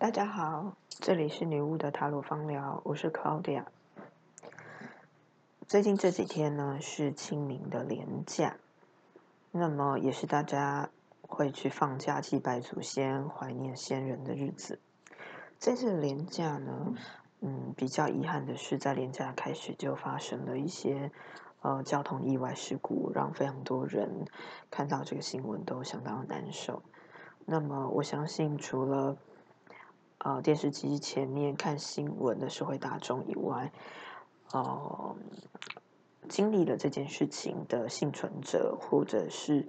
[0.00, 3.64] 大家好，这里是女巫的塔罗芳疗，我是 Claudia。
[5.66, 8.58] 最近这几天呢是清明的连假，
[9.50, 10.88] 那么也是大家
[11.22, 14.78] 会去放假祭拜祖先、怀念先人的日子。
[15.58, 16.94] 这次连假呢，
[17.40, 21.10] 嗯，比较遗憾的是，在连假开始就发生了一些
[21.62, 24.26] 呃交通意外事故，让非常多人
[24.70, 26.84] 看到这个新闻都相当难受。
[27.44, 29.16] 那么我相信，除了
[30.18, 33.72] 呃电视机前面看新闻的社会大众以外，
[34.52, 35.16] 哦，
[36.28, 39.66] 经历了这件事情的幸存者，或者是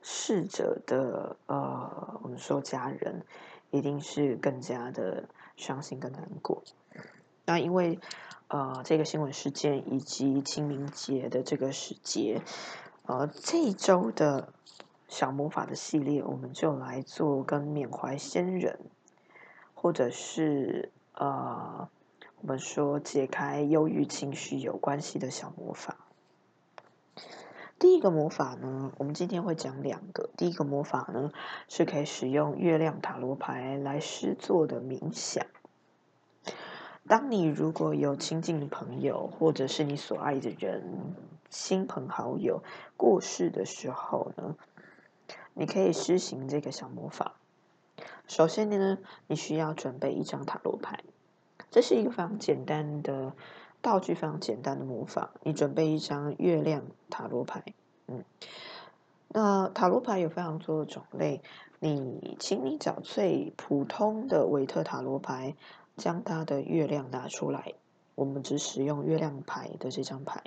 [0.00, 3.24] 逝者的呃，我们说家人，
[3.70, 6.62] 一定是更加的伤心跟难过。
[7.44, 7.98] 那因为
[8.48, 12.40] 呃这个新闻事件以及清明节的这个时节，
[13.06, 14.52] 呃这一周的
[15.08, 18.78] 小魔法的系列，我们就来做跟缅怀先人，
[19.82, 21.90] 或者是呃。
[22.44, 25.96] 我们说解开忧郁情绪有关系的小魔法。
[27.78, 30.28] 第一个魔法呢，我们今天会讲两个。
[30.36, 31.30] 第一个魔法呢，
[31.68, 35.46] 是可以使用月亮塔罗牌来施作的冥想。
[37.06, 41.14] 当你如果有亲近的朋友，或者是你所爱的人、
[41.48, 42.64] 亲朋好友
[42.96, 44.56] 过世的时候呢，
[45.54, 47.36] 你可以施行这个小魔法。
[48.28, 51.00] 首先呢，你需要准备一张塔罗牌。
[51.70, 53.32] 这是一个非常简单的
[53.80, 55.30] 道具，非常简单的魔法。
[55.42, 57.64] 你准备一张月亮塔罗牌，
[58.08, 58.24] 嗯，
[59.28, 61.40] 那塔罗牌有非常多的种类。
[61.78, 65.56] 你，请你找最普通的维特塔罗牌，
[65.96, 67.72] 将它的月亮拿出来。
[68.14, 70.42] 我们只使用月亮牌的这张牌。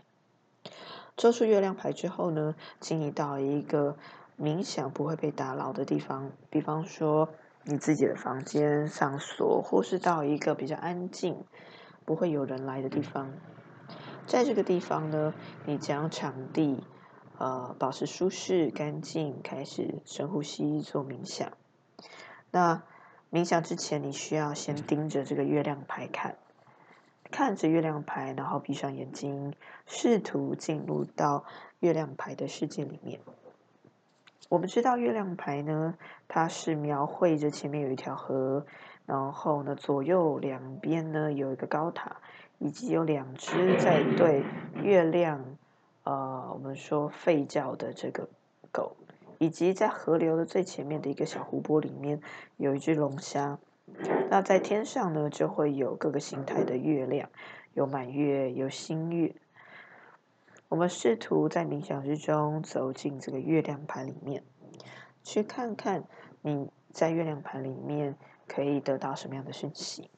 [1.18, 3.98] 抽出月亮牌之后呢，请你到一个
[4.40, 7.30] 冥想不会被打扰的地方，比方说。
[7.68, 11.44] 你自己的房间上锁，或是到一个比较安静、
[12.06, 13.34] 不会有人来的地方。
[14.28, 15.34] 在这个地方呢，
[15.66, 16.84] 你将场地
[17.40, 21.52] 呃保持舒适、干净，开始深呼吸做冥想。
[22.52, 22.84] 那
[23.31, 26.38] 冥想之前，你需要先盯着这个月亮牌看，
[27.31, 29.56] 看着月亮牌，然后闭上眼睛，
[29.88, 31.46] 试图进入到
[31.80, 33.20] 月亮牌的世界里面。
[34.47, 35.95] 我们知道月亮牌呢，
[36.28, 38.66] 它是描绘着前面有一条河，
[39.06, 42.17] 然后呢左右两边呢有一个高塔，
[42.59, 44.44] 以及有两只在对
[44.75, 45.44] 月亮，
[46.03, 48.29] 呃，我们说吠叫的这个
[48.72, 48.95] 狗，
[49.39, 52.22] 以及在河流的最前面的一个小湖泊里面
[52.57, 53.57] 有一只龙虾。
[54.29, 57.29] 那在天上呢就会有各个形态的月亮，
[57.73, 59.33] 有满月，有新月。
[60.75, 64.44] 我们试图在冥想之中走进这个月亮盘里面，
[65.24, 66.03] 去看看
[66.41, 70.09] 你在月亮盘里面可以得到什么样的讯息。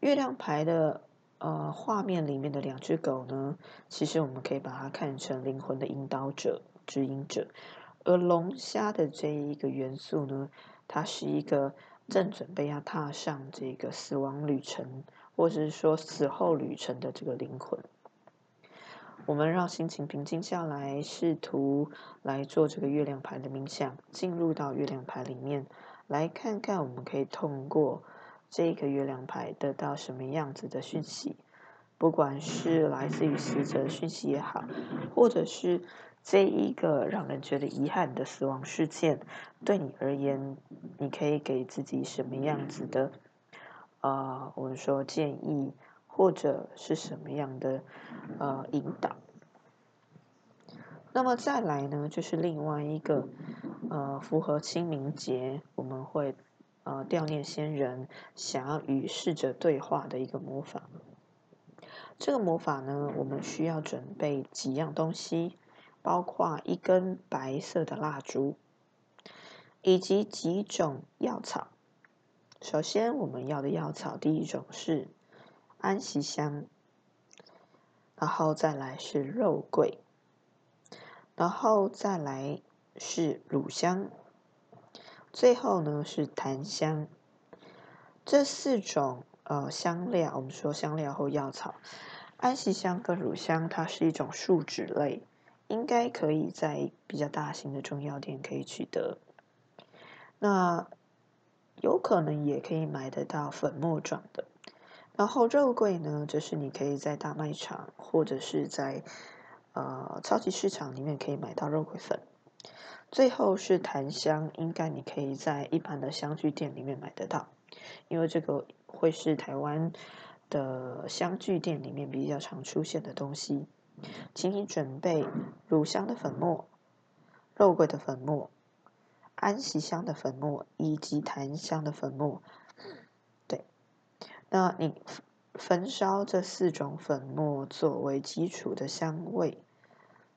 [0.00, 1.02] 月亮牌的
[1.38, 3.56] 呃画面里面的两只狗呢，
[3.88, 7.46] 其实我们可以把它看成灵魂的引导者、指引者，
[8.04, 10.50] 而龙虾的这一个元素呢，
[10.88, 11.72] 它是一个
[12.08, 15.04] 正准备要踏上这个死亡旅程，
[15.36, 17.78] 或者是说死后旅程的这个灵魂。
[19.28, 21.90] 我们让心情平静下来，试图
[22.22, 25.66] 来做这个月亮牌的冥想，进入到月亮牌里面，
[26.06, 28.02] 来看看我们可以通过
[28.48, 31.36] 这个月亮牌得到什么样子的讯息。
[31.98, 34.64] 不管是来自于死者的讯息也好，
[35.14, 35.82] 或者是
[36.24, 39.20] 这一个让人觉得遗憾的死亡事件，
[39.62, 40.56] 对你而言，
[40.96, 43.12] 你可以给自己什么样子的
[44.00, 44.52] 啊？
[44.54, 45.74] 我们说建议。
[46.18, 47.84] 或者是什么样的
[48.40, 49.14] 呃引导？
[51.12, 53.28] 那么再来呢，就是另外一个
[53.88, 56.34] 呃符合清明节，我们会
[56.82, 60.90] 呃悼念先人，想要与逝者对话的一个魔法。
[62.18, 65.56] 这个魔法呢，我们需要准备几样东西，
[66.02, 68.56] 包括一根白色的蜡烛，
[69.82, 71.68] 以及几种药草。
[72.60, 75.06] 首先，我们要的药草第一种是。
[75.78, 76.64] 安息香，
[78.16, 79.98] 然后再来是肉桂，
[81.36, 82.60] 然后再来
[82.96, 84.10] 是乳香，
[85.32, 87.06] 最后呢是檀香。
[88.24, 91.76] 这四种呃香料，我们说香料或药草，
[92.36, 95.22] 安息香跟乳香，它是一种树脂类，
[95.68, 99.16] 应该可以在比较大型的中药店可以取得。
[100.40, 100.86] 那
[101.80, 104.44] 有可能也可以买得到粉末状的。
[105.18, 109.02] 然后肉桂呢，就是你可以在大卖场或者是在
[109.72, 112.20] 呃超级市场里面可以买到肉桂粉。
[113.10, 117.48] 最后是檀香，应该你可以在一般的香具店里面买得到，
[118.06, 119.92] 因为这个会是台湾
[120.50, 123.66] 的香具店里面比较常出现的东西。
[124.36, 125.26] 请你准备
[125.66, 126.68] 乳香的粉末、
[127.56, 128.50] 肉桂的粉末、
[129.34, 132.40] 安息香的粉末以及檀香的粉末。
[134.50, 134.94] 那你
[135.54, 139.62] 焚烧这四种粉末作为基础的香味。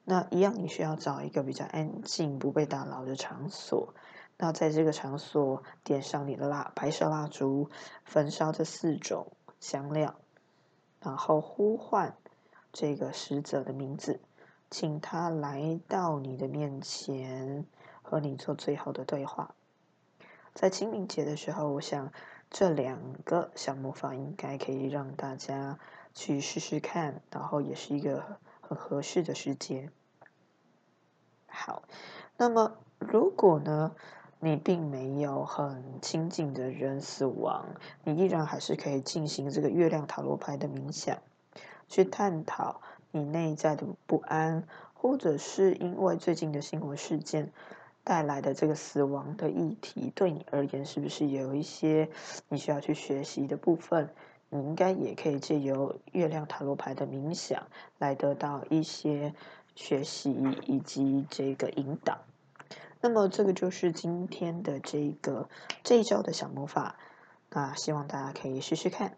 [0.04, 3.94] 那一样，你需要找一个比较安静、不被打扰的场所。
[4.38, 7.70] 那在这个场所点上你的蜡，白色蜡烛，
[8.04, 10.16] 焚烧这四种香料，
[11.00, 12.16] 然后呼唤。
[12.74, 14.22] 这个使者的名字，
[14.70, 17.66] 请他来到你的面前，
[18.02, 19.54] 和你做最后的对话。
[20.54, 22.12] 在清明节的时候，我想
[22.52, 25.80] 这两个小魔法应该可以让大家
[26.14, 29.90] 去试试看，然后也是一个很合适的时间。
[31.48, 31.84] 好，
[32.36, 33.96] 那么如果呢，
[34.42, 37.70] 你并没有很亲近的人死亡，
[38.04, 41.18] 你依然还是可以进行这个月亮塔罗牌的冥想。
[41.88, 42.82] 去探讨
[43.12, 47.52] 你内在的不安，或者是因为最近的新闻事件
[48.04, 52.10] 带来的这个死亡的议题，对你而言是不是有一些
[52.50, 54.10] 你需要去学习的部分？
[54.50, 57.68] 你应该也可以借由月亮塔罗牌的冥想
[58.00, 59.34] 来得到一些
[59.76, 60.32] 学习
[60.66, 62.20] 以及这个引导。
[63.00, 65.48] 那么，这个就是今天的这个
[65.84, 66.98] 这一周的小魔法，
[67.50, 69.16] 那希望大家可以试试看。